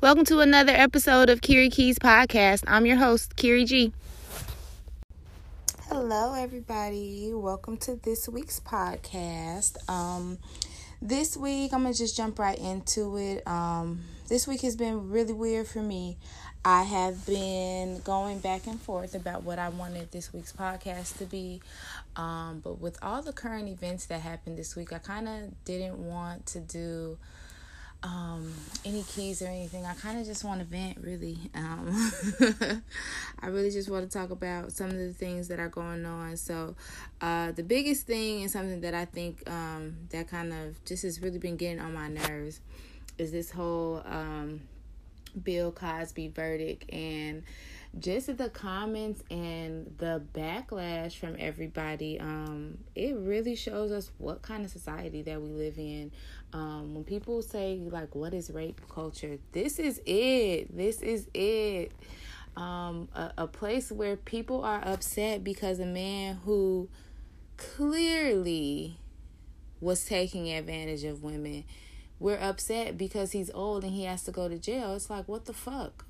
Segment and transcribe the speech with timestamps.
[0.00, 2.62] Welcome to another episode of Kiri Keys Podcast.
[2.68, 3.92] I'm your host, Kiri G.
[5.88, 7.32] Hello, everybody.
[7.34, 9.76] Welcome to this week's podcast.
[9.90, 10.38] Um,
[11.02, 13.44] this week, I'm gonna just jump right into it.
[13.44, 16.16] Um, this week has been really weird for me.
[16.64, 21.24] I have been going back and forth about what I wanted this week's podcast to
[21.24, 21.60] be.
[22.14, 25.98] Um, but with all the current events that happened this week, I kind of didn't
[25.98, 27.18] want to do
[28.02, 28.52] um,
[28.84, 29.84] any keys or anything.
[29.84, 31.38] I kind of just want to vent, really.
[31.54, 32.12] Um,
[33.40, 36.36] I really just want to talk about some of the things that are going on.
[36.36, 36.76] So,
[37.20, 41.20] uh, the biggest thing and something that I think um, that kind of just has
[41.20, 42.60] really been getting on my nerves
[43.18, 44.60] is this whole um,
[45.42, 47.42] Bill Cosby verdict and
[47.98, 54.64] just the comments and the backlash from everybody um it really shows us what kind
[54.64, 56.12] of society that we live in
[56.52, 60.76] um when people say like what is rape culture this is it.
[60.76, 61.92] This is it.
[62.56, 66.88] Um a, a place where people are upset because a man who
[67.56, 68.98] clearly
[69.80, 71.64] was taking advantage of women
[72.20, 74.94] we're upset because he's old and he has to go to jail.
[74.94, 76.04] It's like what the fuck?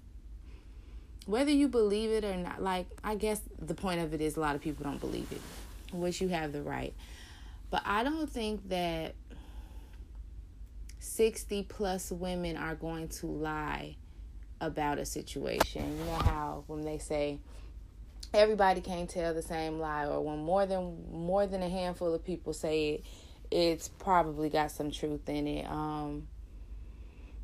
[1.26, 4.40] Whether you believe it or not, like, I guess the point of it is a
[4.40, 5.42] lot of people don't believe it,
[5.92, 6.94] which you have the right.
[7.70, 9.14] But I don't think that
[11.08, 13.96] 60 plus women are going to lie
[14.60, 15.98] about a situation.
[15.98, 17.40] You know how when they say
[18.34, 22.24] everybody can't tell the same lie or when more than more than a handful of
[22.24, 23.04] people say it,
[23.50, 25.68] it's probably got some truth in it.
[25.68, 26.28] Um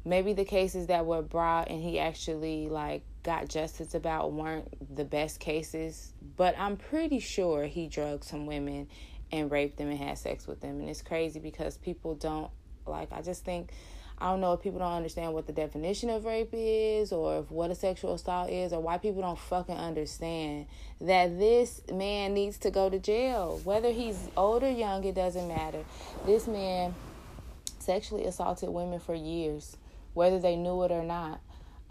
[0.04, 5.04] maybe the cases that were brought and he actually like got justice about weren't the
[5.04, 8.88] best cases, but I'm pretty sure he drugged some women
[9.32, 10.80] and raped them and had sex with them.
[10.80, 12.50] And it's crazy because people don't
[12.86, 13.70] like I just think
[14.18, 17.50] I don't know if people don't understand what the definition of rape is or if
[17.50, 20.66] what a sexual assault is or why people don't fucking understand
[21.00, 23.60] that this man needs to go to jail.
[23.64, 25.84] Whether he's old or young, it doesn't matter.
[26.24, 26.94] This man
[27.80, 29.76] sexually assaulted women for years,
[30.14, 31.40] whether they knew it or not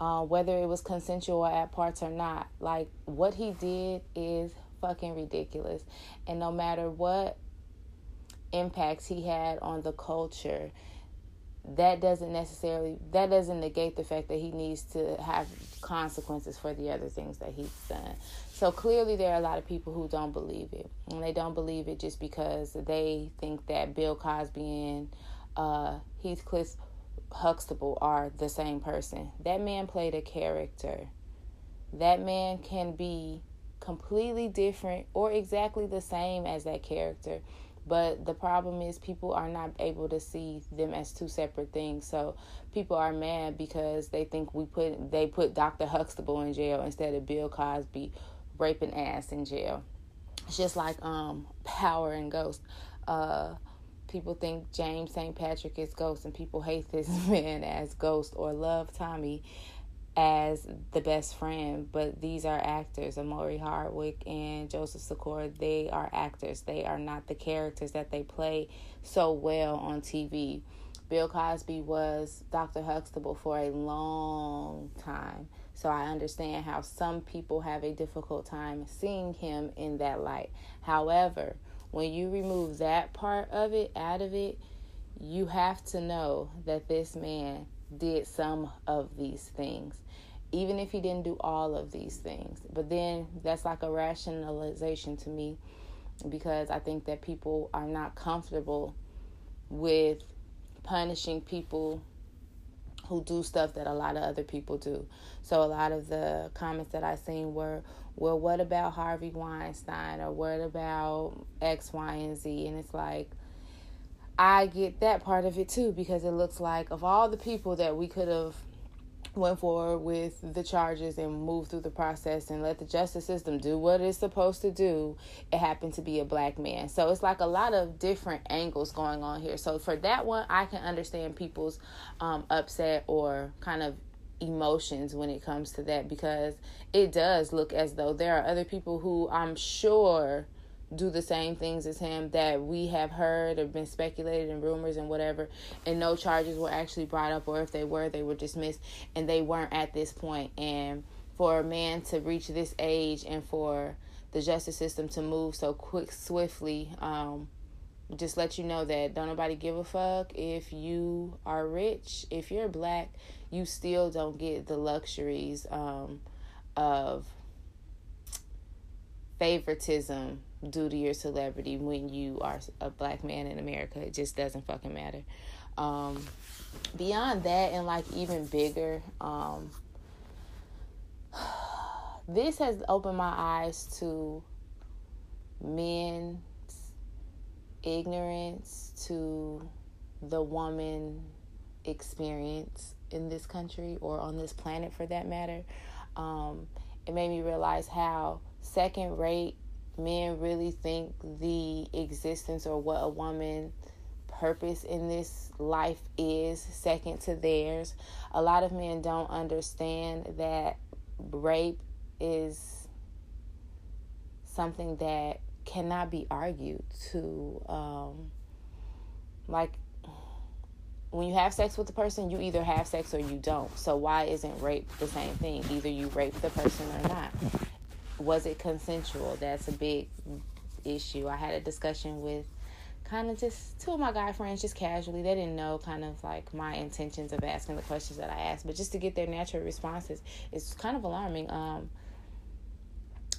[0.00, 2.48] uh, whether it was consensual at parts or not.
[2.60, 5.82] Like what he did is fucking ridiculous,
[6.26, 7.36] and no matter what
[8.52, 10.70] impacts he had on the culture,
[11.66, 15.46] that doesn't necessarily that doesn't negate the fact that he needs to have
[15.80, 18.16] consequences for the other things that he's done.
[18.52, 20.90] So clearly there are a lot of people who don't believe it.
[21.10, 25.08] And they don't believe it just because they think that Bill Cosby and
[25.56, 26.76] uh, Heathcliff
[27.32, 29.32] Huxtable are the same person.
[29.44, 31.08] That man played a character.
[31.92, 33.42] That man can be
[33.80, 37.40] completely different or exactly the same as that character.
[37.86, 42.06] But the problem is people are not able to see them as two separate things.
[42.06, 42.36] So
[42.72, 45.86] people are mad because they think we put they put Dr.
[45.86, 48.12] Huxtable in jail instead of Bill Cosby
[48.58, 49.82] raping ass in jail.
[50.46, 52.62] It's just like um Power and Ghost.
[53.06, 53.54] Uh
[54.08, 55.34] people think James St.
[55.34, 59.42] Patrick is Ghost, and people hate this man as Ghost or love Tommy
[60.16, 61.88] as the best friend.
[61.90, 63.18] But these are actors.
[63.18, 66.62] Omari Hardwick and Joseph Sikora, they are actors.
[66.62, 68.68] They are not the characters that they play
[69.02, 70.62] so well on TV.
[71.08, 72.82] Bill Cosby was Dr.
[72.82, 75.48] Huxtable for a long time.
[75.74, 80.50] So I understand how some people have a difficult time seeing him in that light.
[80.82, 81.56] However,
[81.90, 84.58] when you remove that part of it out of it,
[85.20, 87.66] you have to know that this man
[87.98, 89.96] did some of these things,
[90.52, 92.60] even if he didn't do all of these things.
[92.72, 95.58] But then that's like a rationalization to me
[96.28, 98.94] because I think that people are not comfortable
[99.68, 100.18] with
[100.82, 102.02] punishing people
[103.08, 105.06] who do stuff that a lot of other people do.
[105.42, 107.82] So a lot of the comments that I seen were,
[108.16, 112.66] well, what about Harvey Weinstein or what about X, Y, and Z?
[112.66, 113.30] And it's like,
[114.38, 117.76] I get that part of it too because it looks like of all the people
[117.76, 118.56] that we could have
[119.36, 123.58] went forward with the charges and moved through the process and let the justice system
[123.58, 125.16] do what it's supposed to do,
[125.52, 126.88] it happened to be a black man.
[126.88, 129.56] So it's like a lot of different angles going on here.
[129.56, 131.78] So for that one, I can understand people's
[132.20, 133.96] um, upset or kind of
[134.40, 136.54] emotions when it comes to that because
[136.92, 140.46] it does look as though there are other people who I'm sure
[140.94, 144.96] do the same things as him that we have heard or been speculated in rumors
[144.96, 145.48] and whatever
[145.86, 148.80] and no charges were actually brought up or if they were they were dismissed
[149.14, 150.50] and they weren't at this point.
[150.58, 151.04] And
[151.36, 153.96] for a man to reach this age and for
[154.32, 157.48] the justice system to move so quick swiftly um,
[158.16, 160.32] just let you know that don't nobody give a fuck.
[160.34, 163.10] If you are rich if you're black
[163.50, 166.20] you still don't get the luxuries um,
[166.76, 167.24] of
[169.38, 174.00] favoritism due to your celebrity when you are a black man in America.
[174.00, 175.22] It just doesn't fucking matter.
[175.76, 176.24] Um,
[176.96, 179.70] beyond that, and like even bigger, um,
[182.28, 184.42] this has opened my eyes to
[185.62, 186.38] men's
[187.82, 189.68] ignorance to
[190.22, 191.20] the woman
[191.84, 195.62] experience in this country or on this planet for that matter.
[196.16, 196.66] Um,
[197.06, 199.56] it made me realize how second rate
[199.98, 203.72] men really think the existence or what a woman
[204.28, 207.94] purpose in this life is second to theirs.
[208.32, 210.76] A lot of men don't understand that
[211.18, 211.80] rape
[212.20, 212.88] is
[214.44, 218.30] something that cannot be argued to um,
[219.48, 219.72] like
[221.10, 223.76] when you have sex with the person you either have sex or you don't.
[223.78, 225.64] So why isn't rape the same thing?
[225.70, 227.32] Either you rape the person or not
[228.18, 229.36] was it consensual?
[229.40, 230.08] That's a big
[230.84, 231.28] issue.
[231.28, 232.46] I had a discussion with
[233.04, 235.22] kind of just two of my guy friends just casually.
[235.22, 238.66] They didn't know kind of like my intentions of asking the questions that i asked
[238.66, 240.22] but just to get their natural responses
[240.52, 241.50] is kind of alarming.
[241.50, 241.90] Um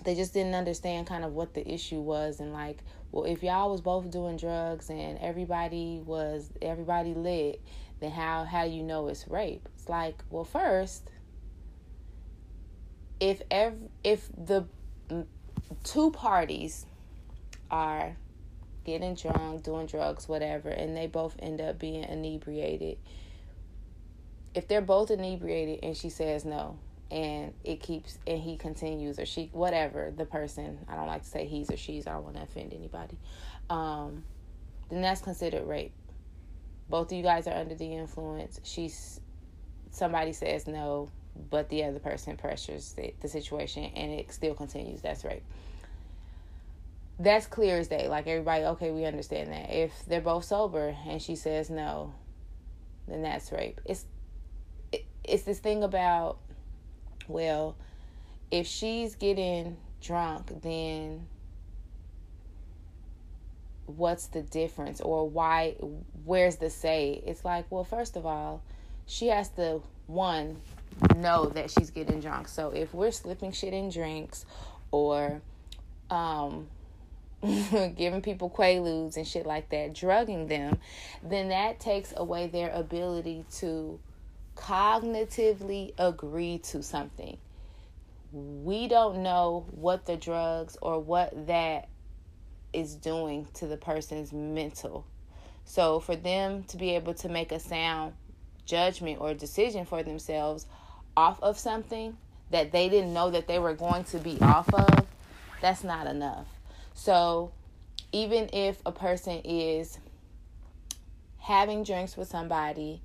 [0.04, 3.72] they just didn't understand kind of what the issue was and like well if y'all
[3.72, 7.60] was both doing drugs and everybody was everybody lit
[8.00, 9.68] then how how do you know it's rape?
[9.76, 11.10] It's like well first
[13.30, 14.66] if ev- if the
[15.84, 16.86] two parties
[17.72, 18.16] are
[18.86, 22.98] getting drunk doing drugs whatever and they both end up being inebriated
[24.54, 26.78] if they're both inebriated and she says no
[27.10, 31.30] and it keeps and he continues or she whatever the person i don't like to
[31.30, 33.18] say he's or she's i don't want to offend anybody
[33.72, 34.24] um
[34.90, 35.94] then that's considered rape.
[36.90, 38.60] Both of you guys are under the influence.
[38.64, 39.20] She's
[39.92, 41.10] somebody says no
[41.50, 45.02] but the other person pressures the, the situation and it still continues.
[45.02, 45.44] That's rape
[47.20, 48.08] that's clear as day.
[48.08, 49.74] Like everybody okay we understand that.
[49.74, 52.14] If they're both sober and she says no
[53.08, 53.80] then that's rape.
[53.86, 54.06] It's
[54.92, 56.38] it, it's this thing about
[57.28, 57.76] well,
[58.52, 61.26] if she's getting drunk, then
[63.86, 65.02] what's the difference?
[65.02, 65.76] Or why
[66.24, 67.24] where's the say?
[67.26, 68.62] It's like well first of all
[69.08, 70.58] she has to one
[71.16, 74.46] know that she's getting drunk so if we're slipping shit in drinks
[74.92, 75.42] or
[76.10, 76.68] um
[77.44, 80.78] giving people quaaludes and shit like that drugging them
[81.22, 84.00] then that takes away their ability to
[84.56, 87.38] cognitively agree to something.
[88.32, 91.88] We don't know what the drugs or what that
[92.74, 95.06] is doing to the person's mental.
[95.64, 98.14] So, for them to be able to make a sound
[98.66, 100.66] judgment or decision for themselves
[101.18, 102.18] off of something
[102.52, 105.06] that they didn't know that they were going to be off of,
[105.62, 106.48] that's not enough.
[106.94, 107.52] So,
[108.12, 110.00] even if a person is
[111.40, 113.02] having drinks with somebody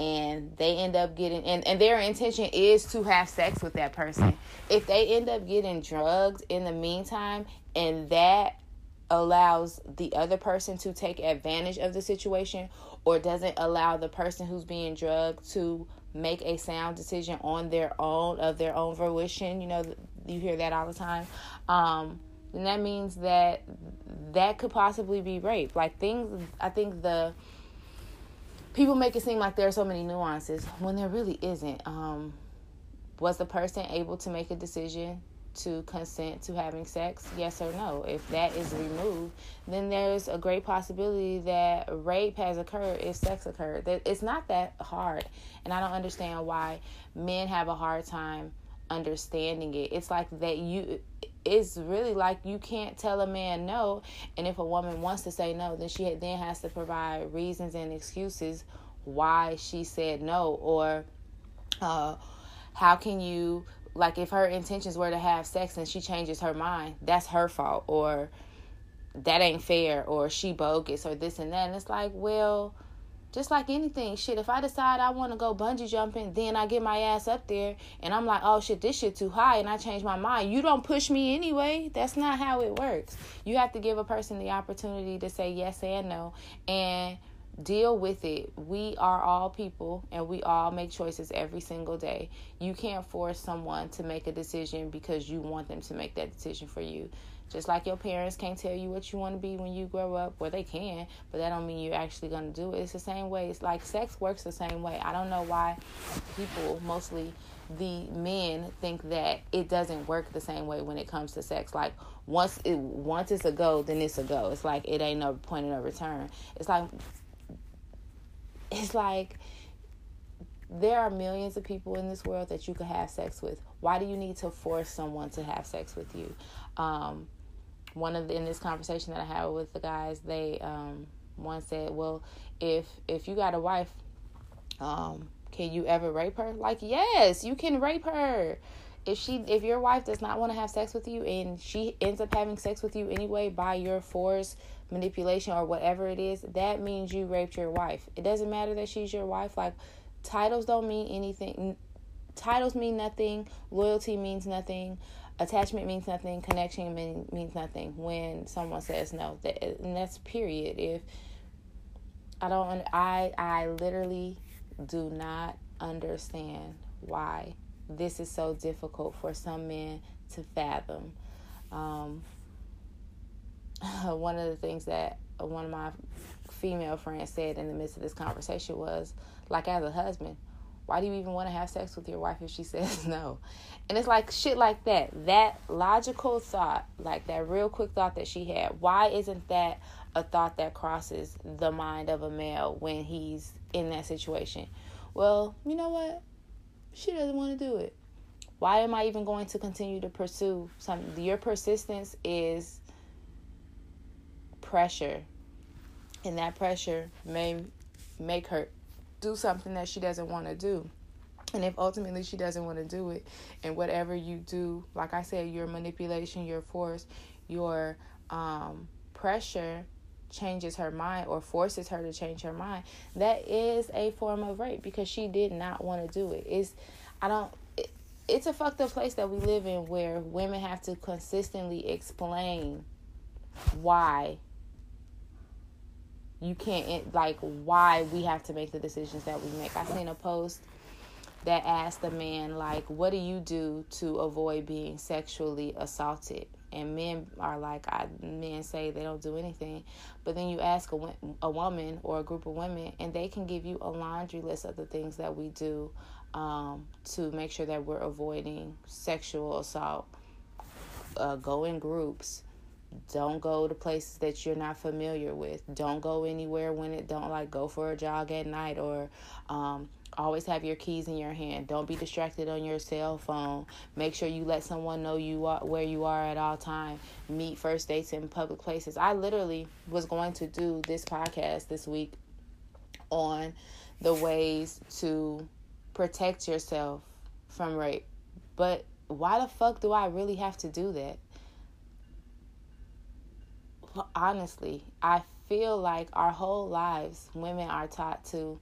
[0.00, 3.92] and they end up getting and, and their intention is to have sex with that
[3.92, 4.36] person
[4.70, 7.44] if they end up getting drugs in the meantime
[7.76, 8.58] and that
[9.10, 12.68] allows the other person to take advantage of the situation
[13.04, 17.92] or doesn't allow the person who's being drugged to make a sound decision on their
[17.98, 19.82] own of their own fruition you know
[20.26, 21.26] you hear that all the time
[21.68, 22.18] um
[22.52, 23.62] and that means that
[24.32, 27.32] that could possibly be rape like things i think the
[28.74, 31.82] people make it seem like there are so many nuances when there really isn't.
[31.86, 32.32] Um,
[33.22, 35.22] was the person able to make a decision
[35.56, 37.28] to consent to having sex?
[37.36, 38.04] Yes or no?
[38.06, 39.32] If that is removed,
[39.66, 43.84] then there's a great possibility that rape has occurred if sex occurred.
[43.84, 45.24] That it's not that hard,
[45.64, 46.80] and I don't understand why
[47.14, 48.52] men have a hard time
[48.90, 49.92] understanding it.
[49.92, 51.00] It's like that you
[51.44, 54.02] it's really like you can't tell a man no
[54.36, 57.74] and if a woman wants to say no then she then has to provide reasons
[57.74, 58.62] and excuses
[59.04, 61.04] why she said no or
[61.80, 62.14] uh,
[62.74, 66.54] how can you like if her intentions were to have sex and she changes her
[66.54, 68.30] mind that's her fault or
[69.14, 72.74] that ain't fair or she bogus or this and that and it's like well
[73.32, 76.66] just like anything, shit, if I decide I want to go bungee jumping, then I
[76.66, 79.68] get my ass up there and I'm like, oh shit, this shit too high and
[79.68, 80.52] I change my mind.
[80.52, 81.90] You don't push me anyway.
[81.94, 83.16] That's not how it works.
[83.46, 86.34] You have to give a person the opportunity to say yes and no.
[86.68, 87.16] And
[87.62, 88.52] deal with it.
[88.56, 92.30] We are all people and we all make choices every single day.
[92.58, 96.32] You can't force someone to make a decision because you want them to make that
[96.32, 97.10] decision for you.
[97.50, 100.14] Just like your parents can't tell you what you want to be when you grow
[100.14, 102.80] up, well they can, but that don't mean you're actually going to do it.
[102.80, 103.50] It's the same way.
[103.50, 104.98] It's like sex works the same way.
[105.04, 105.76] I don't know why
[106.34, 107.34] people, mostly
[107.78, 111.74] the men, think that it doesn't work the same way when it comes to sex.
[111.74, 111.92] Like
[112.26, 114.50] once it once it's a go, then it's a go.
[114.50, 116.30] It's like it ain't no point of no return.
[116.56, 116.84] It's like
[118.72, 119.38] it's like
[120.80, 123.60] there are millions of people in this world that you could have sex with.
[123.80, 126.34] Why do you need to force someone to have sex with you?
[126.76, 127.26] Um,
[127.94, 131.60] one of the, in this conversation that I had with the guys, they um, one
[131.60, 132.22] said, "Well,
[132.60, 133.92] if if you got a wife,
[134.80, 138.58] um, can you ever rape her?" Like, yes, you can rape her.
[139.04, 141.96] If she if your wife does not want to have sex with you and she
[142.00, 144.56] ends up having sex with you anyway by your force,
[144.92, 148.08] manipulation or whatever it is, that means you raped your wife.
[148.14, 149.56] It doesn't matter that she's your wife.
[149.56, 149.74] Like
[150.22, 151.76] titles don't mean anything.
[152.36, 153.48] Titles mean nothing.
[153.70, 154.98] Loyalty means nothing
[155.38, 160.78] attachment means nothing connection mean, means nothing when someone says no that and that's period
[160.78, 161.02] if
[162.40, 164.36] i don't i i literally
[164.86, 167.54] do not understand why
[167.88, 170.00] this is so difficult for some men
[170.32, 171.12] to fathom
[171.72, 172.22] um,
[174.04, 175.90] one of the things that one of my
[176.50, 179.14] female friends said in the midst of this conversation was
[179.48, 180.36] like as a husband
[180.86, 183.38] why do you even want to have sex with your wife if she says no?
[183.88, 185.10] And it's like shit like that.
[185.26, 189.80] That logical thought, like that real quick thought that she had, why isn't that
[190.14, 194.66] a thought that crosses the mind of a male when he's in that situation?
[195.14, 196.22] Well, you know what?
[196.94, 197.94] She doesn't want to do it.
[198.58, 201.22] Why am I even going to continue to pursue something?
[201.22, 202.80] Your persistence is
[204.72, 205.22] pressure.
[206.24, 207.62] And that pressure may
[208.18, 208.68] make her
[209.20, 210.88] do something that she doesn't want to do.
[211.52, 213.26] And if ultimately she doesn't want to do it,
[213.62, 217.04] and whatever you do, like I said, your manipulation, your force,
[217.48, 217.98] your
[218.30, 219.84] um, pressure
[220.30, 224.58] changes her mind or forces her to change her mind, that is a form of
[224.58, 226.46] rape because she did not want to do it.
[226.48, 226.72] It's,
[227.20, 227.90] I don't, it,
[228.26, 232.86] it's a fucked up place that we live in where women have to consistently explain
[233.82, 234.38] why
[236.42, 239.76] you can't like why we have to make the decisions that we make.
[239.76, 240.60] I seen a post
[241.44, 246.96] that asked a man like, "What do you do to avoid being sexually assaulted?" And
[246.96, 249.84] men are like, I, men say they don't do anything,
[250.24, 253.46] but then you ask a, a woman or a group of women, and they can
[253.46, 255.90] give you a laundry list of the things that we do
[256.32, 260.06] um, to make sure that we're avoiding sexual assault.
[261.14, 262.42] Uh, go in groups
[263.12, 265.62] don't go to places that you're not familiar with.
[265.74, 269.08] Don't go anywhere when it don't like go for a jog at night or
[269.48, 271.66] um, always have your keys in your hand.
[271.66, 273.66] Don't be distracted on your cell phone.
[273.96, 276.98] Make sure you let someone know you are where you are at all time.
[277.28, 278.96] Meet first dates in public places.
[278.96, 282.12] I literally was going to do this podcast this week
[283.10, 283.52] on
[284.00, 285.46] the ways to
[285.94, 287.02] protect yourself
[287.48, 288.04] from rape.
[288.56, 288.84] But
[289.18, 291.18] why the fuck do i really have to do that
[294.14, 298.58] honestly, I feel like our whole lives, women are taught to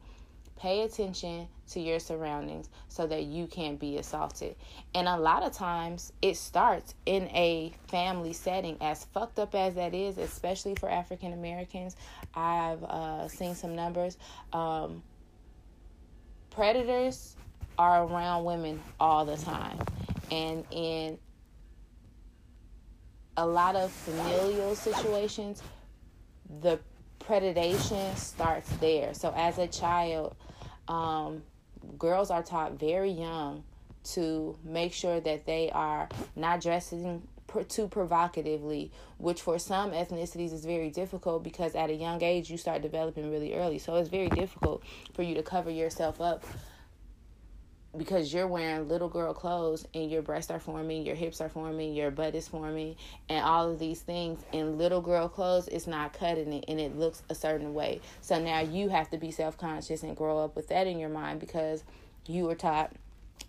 [0.58, 4.54] pay attention to your surroundings so that you can't be assaulted.
[4.94, 9.74] And a lot of times it starts in a family setting, as fucked up as
[9.76, 11.96] that is, especially for African Americans.
[12.34, 14.18] I've uh, seen some numbers.
[14.52, 15.02] Um,
[16.50, 17.36] predators
[17.78, 19.78] are around women all the time.
[20.30, 21.18] And in
[23.40, 25.62] a lot of familial situations,
[26.60, 26.78] the
[27.18, 29.14] predation starts there.
[29.14, 30.36] So as a child,
[30.88, 31.42] um,
[31.98, 33.64] girls are taught very young
[34.12, 37.26] to make sure that they are not dressing
[37.68, 42.58] too provocatively, which for some ethnicities is very difficult because at a young age you
[42.58, 43.78] start developing really early.
[43.78, 44.82] So it's very difficult
[45.14, 46.44] for you to cover yourself up
[47.96, 51.92] because you're wearing little girl clothes and your breasts are forming, your hips are forming,
[51.92, 52.94] your butt is forming,
[53.28, 56.96] and all of these things in little girl clothes, it's not cutting it and it
[56.96, 58.00] looks a certain way.
[58.20, 61.08] So now you have to be self conscious and grow up with that in your
[61.08, 61.82] mind because
[62.26, 62.92] you were taught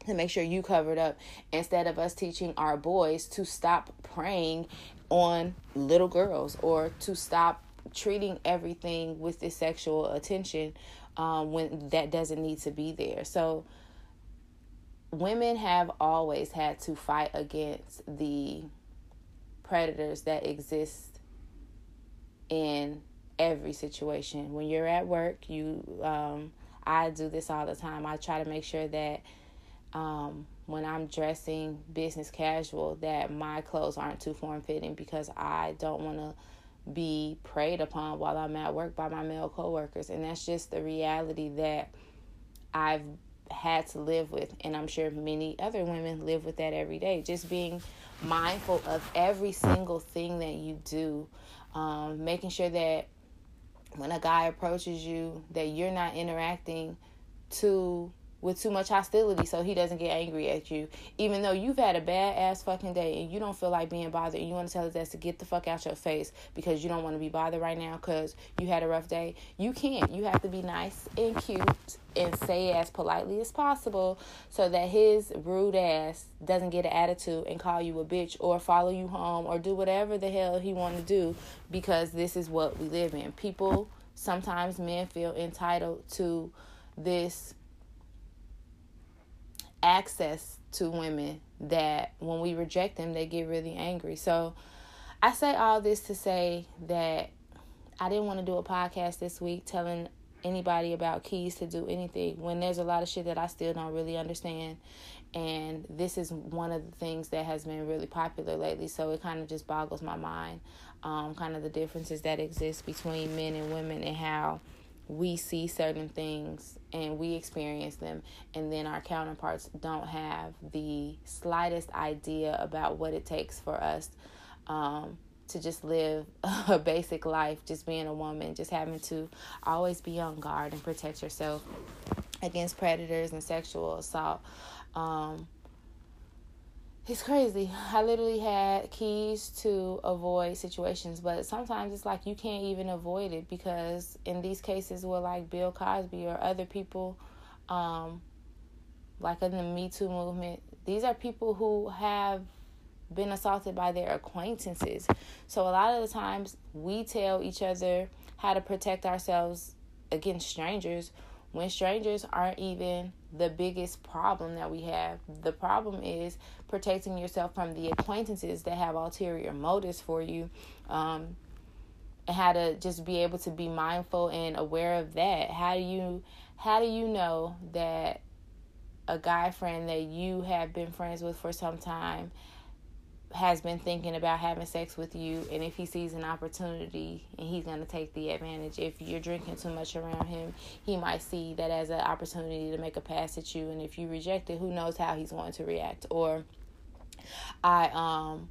[0.08, 1.18] to make sure you covered up
[1.52, 4.66] instead of us teaching our boys to stop preying
[5.10, 10.74] on little girls or to stop treating everything with this sexual attention
[11.18, 13.24] um, when that doesn't need to be there.
[13.24, 13.66] So,
[15.12, 18.63] women have always had to fight against the
[19.63, 21.20] predators that exist
[22.50, 23.01] in
[23.38, 24.53] every situation.
[24.53, 26.51] When you're at work, you um,
[26.86, 28.06] I do this all the time.
[28.06, 29.22] I try to make sure that
[29.94, 35.75] um, when I'm dressing business casual, that my clothes aren't too form fitting because I
[35.80, 36.34] don't want to
[36.94, 40.82] be preyed upon while I'm at work by my male coworkers, and that's just the
[40.82, 41.94] reality that
[42.74, 43.03] I've
[43.51, 47.22] had to live with, and I'm sure many other women live with that every day.
[47.22, 47.81] Just being
[48.22, 51.27] mindful of every single thing that you do,
[51.74, 53.08] um, making sure that
[53.96, 56.98] when a guy approaches you, that you're not interacting
[57.50, 58.12] too
[58.42, 60.88] with too much hostility so he doesn't get angry at you.
[61.18, 64.10] Even though you've had a bad ass fucking day and you don't feel like being
[64.10, 66.32] bothered and you want to tell his ass to get the fuck out your face
[66.56, 69.36] because you don't want to be bothered right now because you had a rough day.
[69.58, 70.12] You can't.
[70.12, 74.20] You have to be nice and cute and say as politely as possible
[74.50, 78.60] so that his rude ass doesn't get an attitude and call you a bitch or
[78.60, 81.36] follow you home or do whatever the hell he want to do
[81.70, 83.32] because this is what we live in.
[83.34, 86.52] People sometimes men feel entitled to
[86.98, 87.54] this
[89.92, 94.16] access to women that when we reject them, they get really angry.
[94.16, 94.54] So
[95.22, 97.30] I say all this to say that
[98.00, 100.08] I didn't want to do a podcast this week telling
[100.44, 103.74] anybody about keys to do anything when there's a lot of shit that I still
[103.74, 104.78] don't really understand.
[105.34, 108.88] And this is one of the things that has been really popular lately.
[108.88, 110.62] So it kind of just boggles my mind,
[111.04, 114.62] um, kind of the differences that exist between men and women and how
[115.12, 121.15] we see certain things and we experience them, and then our counterparts don't have the
[121.25, 124.10] slightest idea about what it takes for us
[124.68, 125.18] um,
[125.50, 126.25] to just live
[126.70, 129.30] a basic life, just being a woman, just having to
[129.63, 131.62] always be on guard and protect yourself
[132.41, 134.41] against predators and sexual assault.
[134.96, 135.48] Um,
[137.08, 137.70] it's crazy.
[137.91, 143.31] I literally had keys to avoid situations, but sometimes it's like you can't even avoid
[143.31, 147.17] it because in these cases where like Bill Cosby or other people,
[147.70, 148.22] um,
[149.20, 152.43] like in the Me Too movement, these are people who have
[153.13, 155.08] been assaulted by their acquaintances.
[155.48, 159.75] So a lot of the times we tell each other how to protect ourselves
[160.12, 161.12] against strangers
[161.51, 165.20] when strangers aren't even the biggest problem that we have.
[165.41, 170.50] The problem is protecting yourself from the acquaintances that have ulterior motives for you.
[170.90, 171.35] Um,
[172.27, 175.50] how to just be able to be mindful and aware of that.
[175.50, 176.24] How do you
[176.55, 178.22] how do you know that
[179.07, 182.31] a guy friend that you have been friends with for some time
[183.33, 187.48] has been thinking about having sex with you and if he sees an opportunity and
[187.48, 188.79] he's going to take the advantage.
[188.79, 192.77] If you're drinking too much around him he might see that as an opportunity to
[192.77, 195.51] make a pass at you and if you reject it who knows how he's going
[195.53, 196.05] to react.
[196.09, 196.44] Or
[197.63, 198.50] i um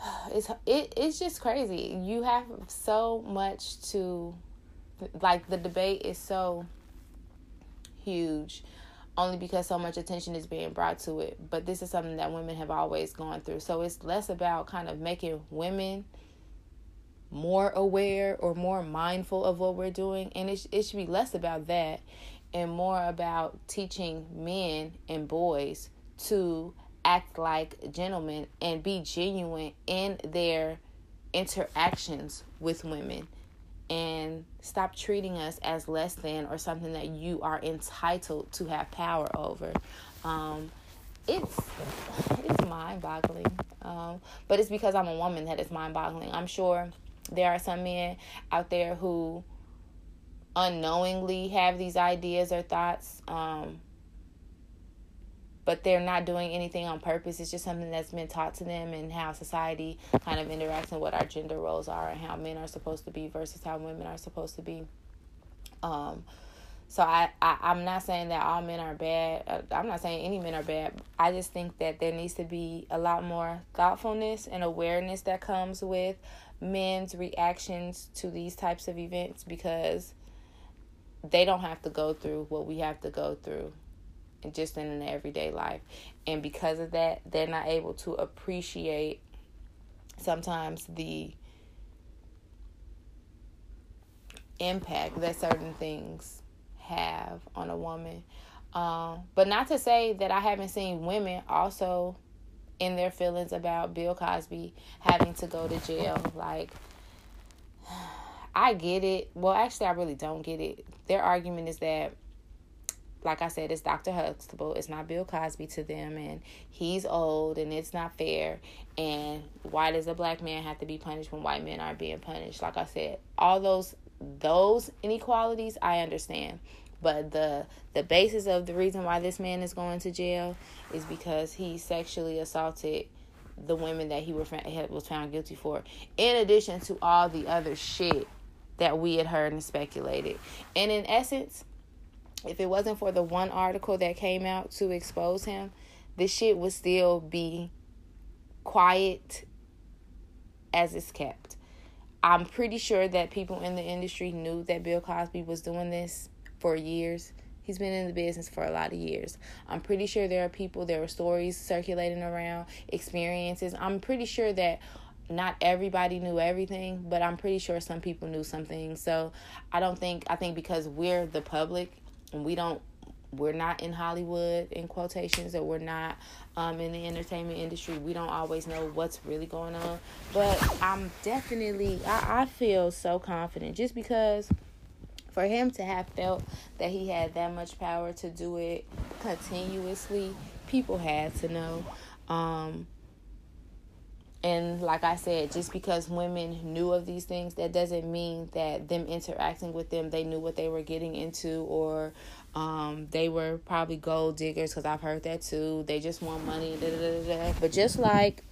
[0.32, 2.00] it's it, it's just crazy.
[2.02, 4.34] You have so much to
[5.20, 6.66] like the debate is so
[8.04, 8.62] huge
[9.20, 11.38] only because so much attention is being brought to it.
[11.50, 13.60] But this is something that women have always gone through.
[13.60, 16.04] So it's less about kind of making women
[17.30, 20.32] more aware or more mindful of what we're doing.
[20.34, 22.00] And it, it should be less about that
[22.52, 25.90] and more about teaching men and boys
[26.26, 30.78] to act like gentlemen and be genuine in their
[31.32, 33.28] interactions with women
[33.90, 38.90] and stop treating us as less than or something that you are entitled to have
[38.92, 39.72] power over.
[40.24, 40.70] Um,
[41.26, 41.60] it's
[42.44, 43.46] it's mind boggling,
[43.82, 46.30] um, but it's because I'm a woman that it's mind boggling.
[46.32, 46.90] I'm sure
[47.30, 48.16] there are some men
[48.50, 49.44] out there who
[50.56, 53.22] unknowingly have these ideas or thoughts.
[53.28, 53.80] Um,
[55.64, 57.40] but they're not doing anything on purpose.
[57.40, 61.00] It's just something that's been taught to them and how society kind of interacts and
[61.00, 64.06] what our gender roles are and how men are supposed to be versus how women
[64.06, 64.84] are supposed to be.
[65.82, 66.24] Um,
[66.88, 69.44] so I, I I'm not saying that all men are bad.
[69.46, 71.00] Uh, I'm not saying any men are bad.
[71.18, 75.40] I just think that there needs to be a lot more thoughtfulness and awareness that
[75.40, 76.16] comes with
[76.60, 80.14] men's reactions to these types of events because
[81.22, 83.72] they don't have to go through what we have to go through
[84.52, 85.80] just in an everyday life.
[86.26, 89.20] And because of that, they're not able to appreciate
[90.18, 91.32] sometimes the
[94.58, 96.42] impact that certain things
[96.78, 98.22] have on a woman.
[98.74, 102.16] Um, but not to say that I haven't seen women also
[102.78, 106.22] in their feelings about Bill Cosby having to go to jail.
[106.34, 106.70] Like,
[108.54, 109.30] I get it.
[109.34, 110.84] Well, actually, I really don't get it.
[111.06, 112.14] Their argument is that
[113.22, 114.12] like I said, it's Dr.
[114.12, 114.74] Huxtable.
[114.74, 118.60] It's not Bill Cosby to them, and he's old, and it's not fair.
[118.96, 122.18] And why does a black man have to be punished when white men aren't being
[122.18, 122.62] punished?
[122.62, 123.94] Like I said, all those
[124.38, 126.60] those inequalities I understand,
[127.02, 130.56] but the the basis of the reason why this man is going to jail
[130.92, 133.06] is because he sexually assaulted
[133.66, 134.48] the women that he was
[135.06, 135.82] found guilty for,
[136.16, 138.26] in addition to all the other shit
[138.78, 140.38] that we had heard and speculated.
[140.74, 141.64] And in essence,
[142.46, 145.72] if it wasn't for the one article that came out to expose him,
[146.16, 147.70] this shit would still be
[148.64, 149.44] quiet
[150.72, 151.56] as it's kept.
[152.22, 156.28] I'm pretty sure that people in the industry knew that Bill Cosby was doing this
[156.58, 157.32] for years.
[157.62, 159.38] He's been in the business for a lot of years.
[159.68, 163.74] I'm pretty sure there are people, there are stories circulating around, experiences.
[163.78, 164.80] I'm pretty sure that
[165.30, 168.96] not everybody knew everything, but I'm pretty sure some people knew something.
[168.96, 169.32] So
[169.72, 171.92] I don't think, I think because we're the public
[172.32, 172.80] we don't
[173.32, 176.16] we're not in Hollywood in quotations or we're not
[176.56, 177.96] um, in the entertainment industry.
[177.98, 180.00] We don't always know what's really going on.
[180.32, 184.48] But I'm definitely, I, I feel so confident just because
[185.30, 186.42] for him to have felt
[186.78, 188.84] that he had that much power to do it
[189.20, 190.34] continuously,
[190.66, 191.84] people had to know.
[192.28, 192.86] Um,
[194.42, 198.88] and like I said, just because women knew of these things, that doesn't mean that
[198.88, 202.12] them interacting with them, they knew what they were getting into, or
[202.54, 204.70] um, they were probably gold diggers.
[204.70, 205.84] Because I've heard that too.
[205.86, 206.78] They just want money.
[206.80, 208.42] Da, da, da, but just like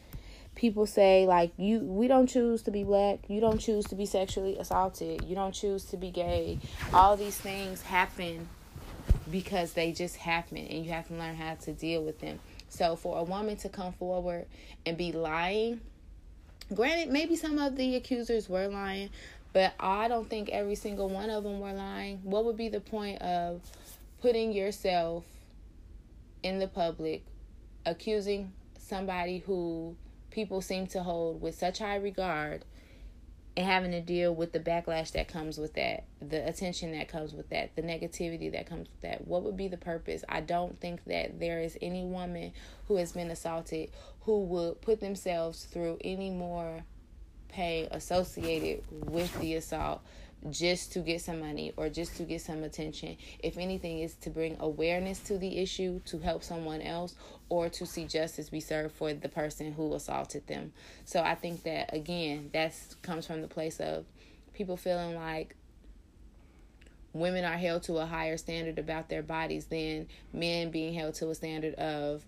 [0.55, 4.05] people say like you we don't choose to be black you don't choose to be
[4.05, 6.59] sexually assaulted you don't choose to be gay
[6.93, 8.49] all these things happen
[9.31, 12.97] because they just happen and you have to learn how to deal with them so
[12.97, 14.47] for a woman to come forward
[14.87, 15.81] and be lying
[16.75, 19.09] granted maybe some of the accusers were lying
[19.53, 22.21] but i don't think every single one of them were lying.
[22.23, 23.61] What would be the point of
[24.21, 25.25] putting yourself
[26.43, 27.25] in the public
[27.87, 29.97] accusing somebody who
[30.31, 32.65] people seem to hold with such high regard
[33.59, 37.35] and having to deal with the backlash that comes with that, the attention that comes
[37.35, 39.27] with that, the negativity that comes with that.
[39.27, 40.23] What would be the purpose?
[40.29, 42.53] I don't think that there is any woman
[42.87, 43.91] who has been assaulted
[44.21, 46.85] who would put themselves through any more
[47.49, 50.03] pain associated with the assault
[50.51, 53.17] just to get some money or just to get some attention.
[53.41, 57.15] If anything, is to bring awareness to the issue, to help someone else,
[57.49, 60.73] or to see justice be served for the person who assaulted them.
[61.05, 64.05] So I think that again, that comes from the place of
[64.55, 65.55] people feeling like
[67.13, 71.31] women are held to a higher standard about their bodies than men being held to
[71.31, 72.25] a standard of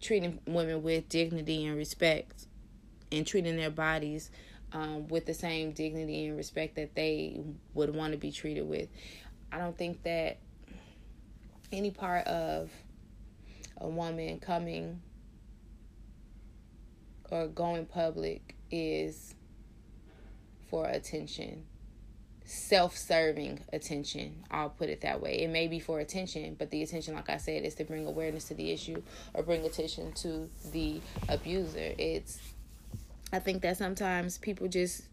[0.00, 2.46] treating women with dignity and respect
[3.12, 4.30] and treating their bodies
[4.74, 7.40] um, with the same dignity and respect that they
[7.72, 8.88] would want to be treated with.
[9.50, 10.38] I don't think that
[11.72, 12.70] any part of
[13.78, 15.00] a woman coming
[17.30, 19.34] or going public is
[20.68, 21.64] for attention
[22.46, 27.14] self-serving attention i'll put it that way it may be for attention but the attention
[27.14, 31.00] like i said is to bring awareness to the issue or bring attention to the
[31.30, 32.38] abuser it's
[33.34, 35.04] i think that sometimes people just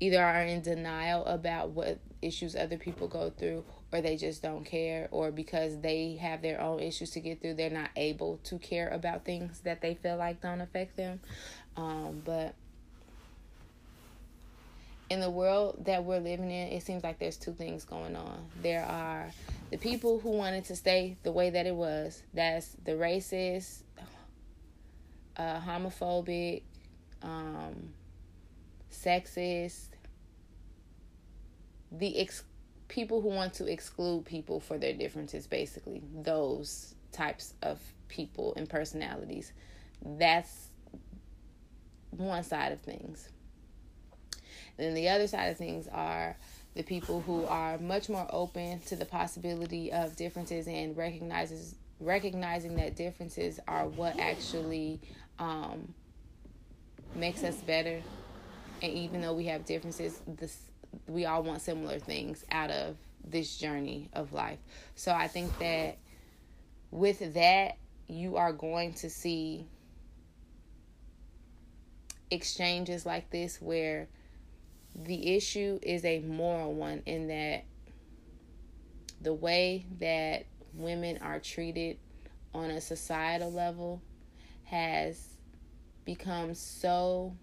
[0.00, 4.64] either are in denial about what issues other people go through or they just don't
[4.64, 8.58] care or because they have their own issues to get through they're not able to
[8.58, 11.20] care about things that they feel like don't affect them.
[11.76, 12.54] Um, but
[15.08, 18.46] in the world that we're living in it seems like there's two things going on.
[18.62, 19.30] There are
[19.70, 22.22] the people who wanted to stay the way that it was.
[22.34, 23.82] That's the racist
[25.36, 26.62] uh, homophobic
[27.22, 27.90] um,
[28.90, 29.88] sexist
[31.92, 32.44] the ex-
[32.88, 38.68] people who want to exclude people for their differences, basically, those types of people and
[38.68, 39.52] personalities.
[40.04, 40.68] That's
[42.10, 43.28] one side of things.
[44.76, 46.36] Then the other side of things are
[46.74, 52.76] the people who are much more open to the possibility of differences and recognizes recognizing
[52.76, 55.00] that differences are what actually
[55.38, 55.94] um,
[57.16, 58.02] makes us better.
[58.82, 60.58] And even though we have differences, this
[61.06, 64.58] we all want similar things out of this journey of life.
[64.94, 65.98] So I think that
[66.90, 67.76] with that,
[68.08, 69.66] you are going to see
[72.30, 74.08] exchanges like this where
[74.94, 77.64] the issue is a moral one in that
[79.20, 81.98] the way that women are treated
[82.54, 84.00] on a societal level
[84.64, 85.35] has
[86.06, 87.36] become so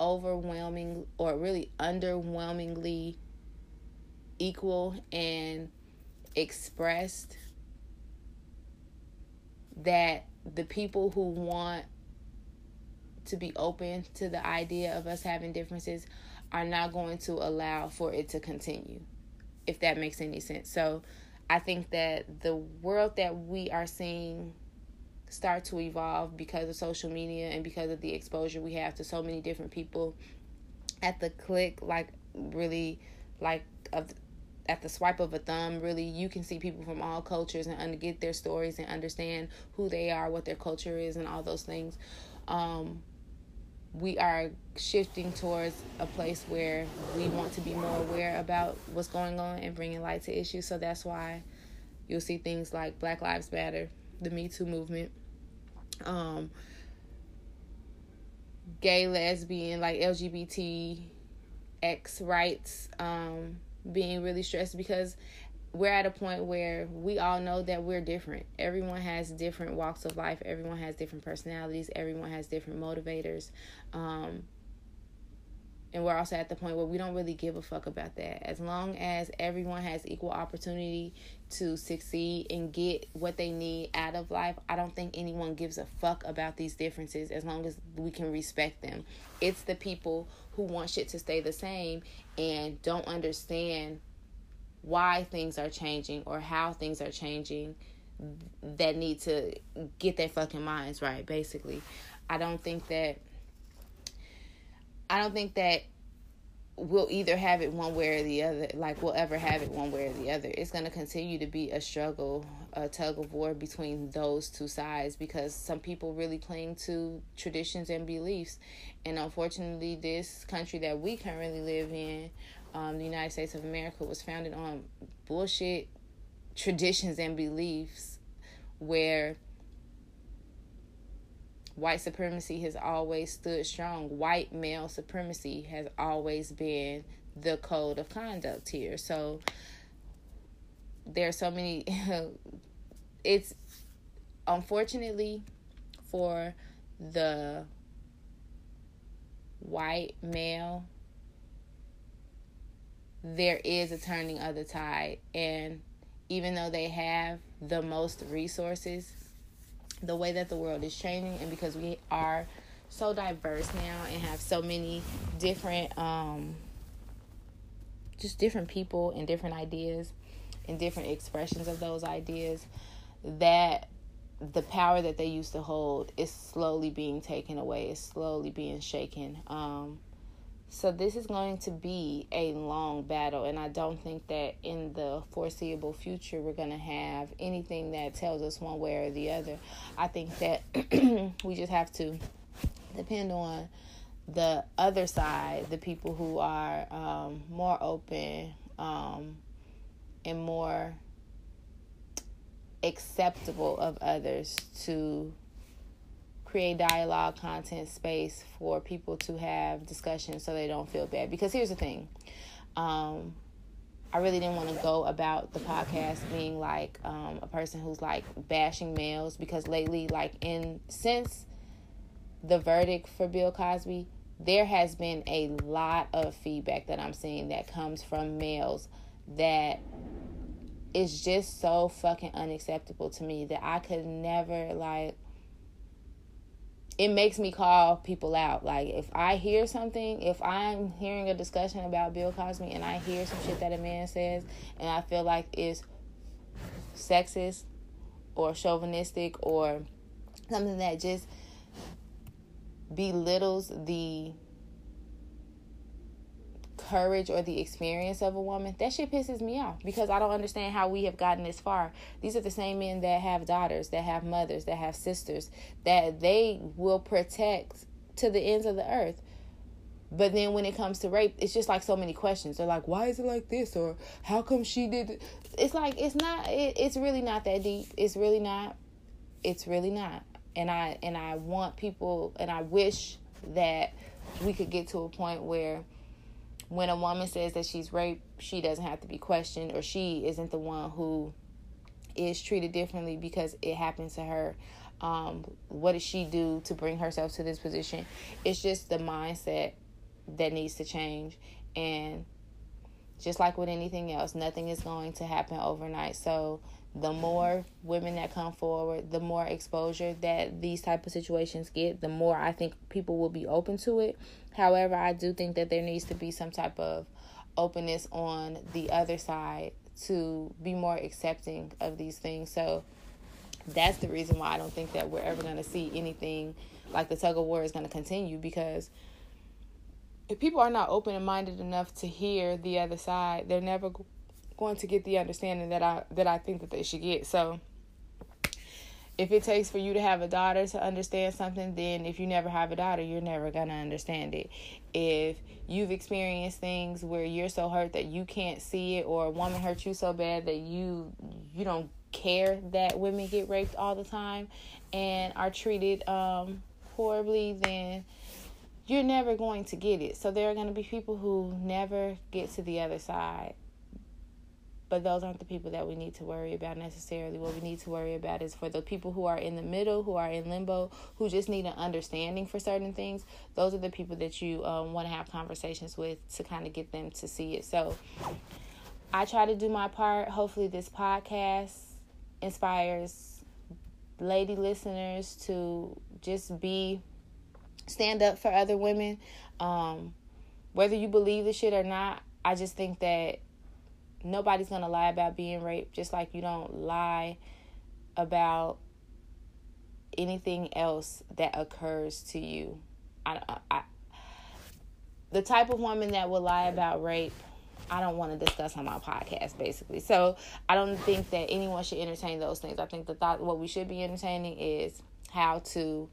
[0.00, 3.16] overwhelming or really underwhelmingly
[4.38, 5.70] equal and
[6.34, 7.36] expressed
[9.76, 10.24] that
[10.54, 11.84] the people who want
[13.26, 16.06] to be open to the idea of us having differences
[16.50, 19.00] are not going to allow for it to continue,
[19.66, 20.70] if that makes any sense.
[20.70, 21.02] So
[21.48, 24.52] I think that the world that we are seeing
[25.32, 29.02] start to evolve because of social media and because of the exposure we have to
[29.02, 30.14] so many different people
[31.02, 33.00] at the click, like really,
[33.40, 34.12] like of
[34.68, 37.98] at the swipe of a thumb, really, you can see people from all cultures and
[37.98, 41.62] get their stories and understand who they are, what their culture is, and all those
[41.62, 41.96] things.
[42.46, 43.02] Um,
[43.92, 49.08] we are shifting towards a place where we want to be more aware about what's
[49.08, 50.66] going on and bringing light to issues.
[50.66, 51.42] So that's why
[52.06, 53.90] you'll see things like Black Lives Matter,
[54.20, 55.10] the Me Too movement,
[56.06, 56.50] um,
[58.80, 61.00] gay, lesbian, like LGBT
[61.82, 63.56] X rights um,
[63.90, 65.16] being really stressed because
[65.72, 68.44] we're at a point where we all know that we're different.
[68.58, 70.42] Everyone has different walks of life.
[70.44, 71.90] Everyone has different personalities.
[71.96, 73.50] Everyone has different motivators.
[73.94, 74.42] Um,
[75.94, 78.48] and we're also at the point where we don't really give a fuck about that.
[78.48, 81.12] As long as everyone has equal opportunity
[81.50, 85.76] to succeed and get what they need out of life, I don't think anyone gives
[85.76, 89.04] a fuck about these differences as long as we can respect them.
[89.40, 92.02] It's the people who want shit to stay the same
[92.38, 94.00] and don't understand
[94.82, 97.74] why things are changing or how things are changing
[98.62, 99.54] that need to
[99.98, 101.80] get their fucking minds right basically
[102.28, 103.18] i don't think that
[105.12, 105.82] i don't think that
[106.76, 109.92] we'll either have it one way or the other like we'll ever have it one
[109.92, 110.50] way or the other.
[110.56, 112.44] It's going to continue to be a struggle
[112.74, 117.90] a tug of war between those two sides because some people really cling to traditions
[117.90, 118.58] and beliefs.
[119.04, 122.30] And unfortunately this country that we currently live in
[122.74, 124.84] um, the United States of America was founded on
[125.26, 125.88] bullshit
[126.56, 128.18] traditions and beliefs
[128.78, 129.36] where
[131.74, 134.18] white supremacy has always stood strong.
[134.18, 137.04] White male supremacy has always been
[137.36, 138.96] the code of conduct here.
[138.98, 139.40] So
[141.06, 141.84] there are so many
[143.24, 143.54] it's
[144.46, 145.42] unfortunately
[146.10, 146.54] for
[147.00, 147.64] the
[149.60, 150.84] white male
[153.24, 155.18] there is a turning of the tide.
[155.34, 155.80] And
[156.28, 159.12] even though they have the most resources,
[160.02, 162.46] the way that the world is changing, and because we are
[162.88, 165.02] so diverse now and have so many
[165.38, 166.54] different, um,
[168.18, 170.12] just different people and different ideas
[170.68, 172.64] and different expressions of those ideas,
[173.24, 173.88] that
[174.52, 178.80] the power that they used to hold is slowly being taken away, is slowly being
[178.80, 179.38] shaken.
[179.46, 179.98] Um,
[180.74, 184.94] so this is going to be a long battle, and I don't think that in
[184.94, 189.32] the foreseeable future we're going to have anything that tells us one way or the
[189.32, 189.58] other.
[189.98, 190.62] I think that
[191.44, 192.18] we just have to
[192.96, 193.68] depend on
[194.26, 199.36] the other side, the people who are um, more open um,
[200.24, 200.94] and more
[202.82, 205.34] acceptable of others to
[206.52, 211.30] create dialogue content space for people to have discussions so they don't feel bad.
[211.30, 212.08] Because here's the thing.
[212.76, 213.34] Um,
[214.12, 218.02] i really didn't want to go about the podcast being like um, a person who's
[218.02, 221.46] like bashing males because lately like in since
[222.44, 224.06] the verdict for bill cosby
[224.38, 228.88] there has been a lot of feedback that i'm seeing that comes from males
[229.36, 229.80] that
[230.92, 235.16] is just so fucking unacceptable to me that i could never like
[236.98, 238.64] it makes me call people out.
[238.64, 242.98] Like if I hear something, if I'm hearing a discussion about Bill Cosby and I
[242.98, 244.44] hear some shit that a man says
[244.78, 245.82] and I feel like it's
[246.94, 247.64] sexist
[248.34, 249.82] or chauvinistic or
[250.48, 251.26] something that just
[252.94, 254.32] belittles the
[256.88, 260.30] courage or the experience of a woman, that shit pisses me off because I don't
[260.30, 261.92] understand how we have gotten this far.
[262.20, 265.50] These are the same men that have daughters, that have mothers, that have sisters,
[265.84, 267.84] that they will protect
[268.16, 269.20] to the ends of the earth.
[270.10, 272.58] But then when it comes to rape, it's just like so many questions.
[272.58, 273.74] They're like, why is it like this?
[273.74, 275.22] Or how come she did it?
[275.58, 277.86] It's like, it's not, it, it's really not that deep.
[277.96, 278.76] It's really not.
[279.42, 280.22] It's really not.
[280.54, 283.16] And I, and I want people, and I wish
[283.54, 283.94] that
[284.44, 285.82] we could get to a point where
[286.72, 290.26] when a woman says that she's raped, she doesn't have to be questioned or she
[290.26, 291.34] isn't the one who
[292.16, 294.56] is treated differently because it happened to her.
[295.02, 298.06] Um, what did she do to bring herself to this position?
[298.42, 299.72] It's just the mindset
[300.38, 301.36] that needs to change.
[301.76, 302.24] And
[303.20, 306.16] just like with anything else, nothing is going to happen overnight.
[306.16, 306.60] So
[306.94, 312.00] the more women that come forward, the more exposure that these type of situations get,
[312.00, 314.18] the more I think people will be open to it.
[314.54, 317.06] However, I do think that there needs to be some type of
[317.56, 319.72] openness on the other side
[320.04, 322.50] to be more accepting of these things.
[322.50, 322.84] So
[323.66, 326.54] that's the reason why I don't think that we're ever going to see anything
[326.90, 328.90] like the tug of war is going to continue because
[330.28, 333.90] if people are not open minded enough to hear the other side, they're never
[334.56, 337.26] going to get the understanding that I that I think that they should get.
[337.26, 337.60] So
[339.18, 342.26] if it takes for you to have a daughter to understand something, then if you
[342.26, 344.50] never have a daughter, you're never going to understand it.
[344.94, 345.36] If
[345.68, 349.60] you've experienced things where you're so hurt that you can't see it or a woman
[349.60, 351.12] hurt you so bad that you
[351.54, 354.48] you don't care that women get raped all the time
[354.92, 356.62] and are treated um
[356.96, 358.04] horribly, then
[358.86, 360.16] you're never going to get it.
[360.16, 363.54] So there are going to be people who never get to the other side.
[364.92, 367.38] But those aren't the people that we need to worry about necessarily.
[367.38, 370.02] What we need to worry about is for the people who are in the middle,
[370.02, 373.24] who are in limbo, who just need an understanding for certain things.
[373.54, 376.74] Those are the people that you um, want to have conversations with to kind of
[376.74, 377.64] get them to see it.
[377.64, 377.96] So
[379.14, 380.28] I try to do my part.
[380.28, 381.72] Hopefully, this podcast
[382.42, 383.42] inspires
[384.20, 387.00] lady listeners to just be
[387.86, 389.16] stand up for other women.
[389.58, 390.12] Um,
[390.74, 393.38] whether you believe the shit or not, I just think that
[394.24, 397.38] nobody's gonna lie about being raped, just like you don't lie
[398.16, 398.78] about
[400.18, 402.78] anything else that occurs to you.
[403.24, 403.82] I, I,
[405.30, 407.32] the type of woman that will lie about rape,
[407.90, 410.00] I don't want to discuss on my podcast, basically.
[410.00, 410.36] So
[410.68, 412.78] I don't think that anyone should entertain those things.
[412.78, 416.08] I think the thought what we should be entertaining is how to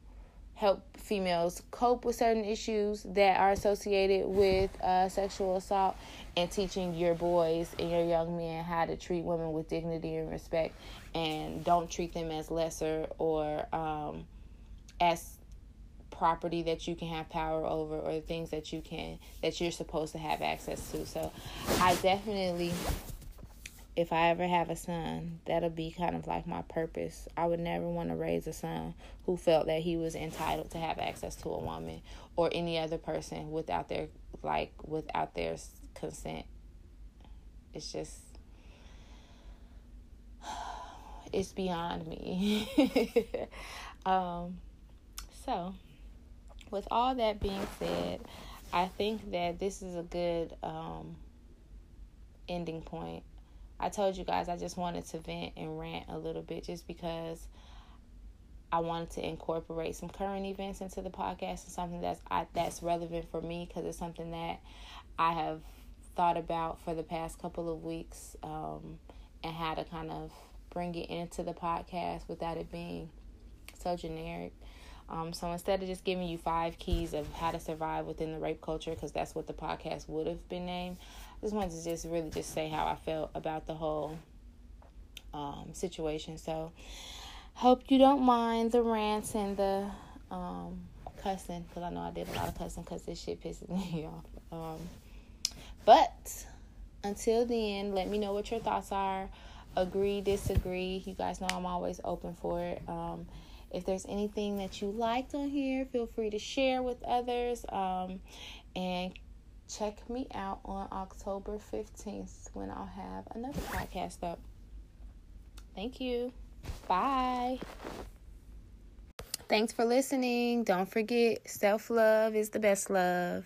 [0.60, 5.96] help females cope with certain issues that are associated with uh, sexual assault
[6.36, 10.30] and teaching your boys and your young men how to treat women with dignity and
[10.30, 10.76] respect
[11.16, 14.28] and don't treat them as lesser or um,
[15.00, 15.38] as
[16.12, 20.12] property that you can have power over or things that you can that you're supposed
[20.12, 21.06] to have access to.
[21.06, 21.32] So
[21.80, 22.74] i definitely
[24.00, 27.28] if I ever have a son, that'll be kind of like my purpose.
[27.36, 28.94] I would never want to raise a son
[29.26, 32.02] who felt that he was entitled to have access to a woman
[32.38, 34.08] or any other person without their
[34.42, 35.58] like without their
[35.96, 36.46] consent.
[37.74, 38.22] It's just
[41.34, 42.70] it's beyond me.
[44.06, 44.60] um
[45.46, 45.76] so
[46.72, 48.22] with all that being said,
[48.72, 51.18] I think that this is a good um
[52.48, 53.24] ending point
[53.80, 56.86] I told you guys I just wanted to vent and rant a little bit just
[56.88, 57.48] because
[58.72, 62.84] I wanted to incorporate some current events into the podcast and something that's I, that's
[62.84, 64.60] relevant for me because it's something that
[65.18, 65.62] I have
[66.16, 69.00] thought about for the past couple of weeks um,
[69.44, 70.32] and how to kind of
[70.70, 73.10] bring it into the podcast without it being
[73.82, 74.54] so generic.
[75.10, 78.40] Um, so instead of just giving you five keys of how to survive within the
[78.40, 80.98] rape culture, because that's what the podcast would have been named,
[81.42, 84.18] I just wanted to just really just say how I felt about the whole
[85.34, 86.38] um, situation.
[86.38, 86.72] So,
[87.54, 89.86] hope you don't mind the rants and the
[90.32, 90.80] um,
[91.22, 94.06] cussing because I know I did a lot of cussing because this shit pisses me
[94.06, 94.26] off.
[94.52, 94.80] Um,
[95.86, 96.46] but
[97.04, 99.28] until then, let me know what your thoughts are.
[99.76, 101.04] Agree, disagree.
[101.06, 102.82] You guys know I'm always open for it.
[103.72, 107.66] If there's anything that you liked on here, feel free to share with others.
[107.70, 108.20] Um,
[108.76, 109.14] and
[109.68, 114.40] check me out on October 15th when I'll have another podcast up.
[115.76, 116.34] Thank you.
[116.88, 117.60] Bye.
[119.48, 120.64] Thanks for listening.
[120.64, 123.46] Don't forget, self love is the best love.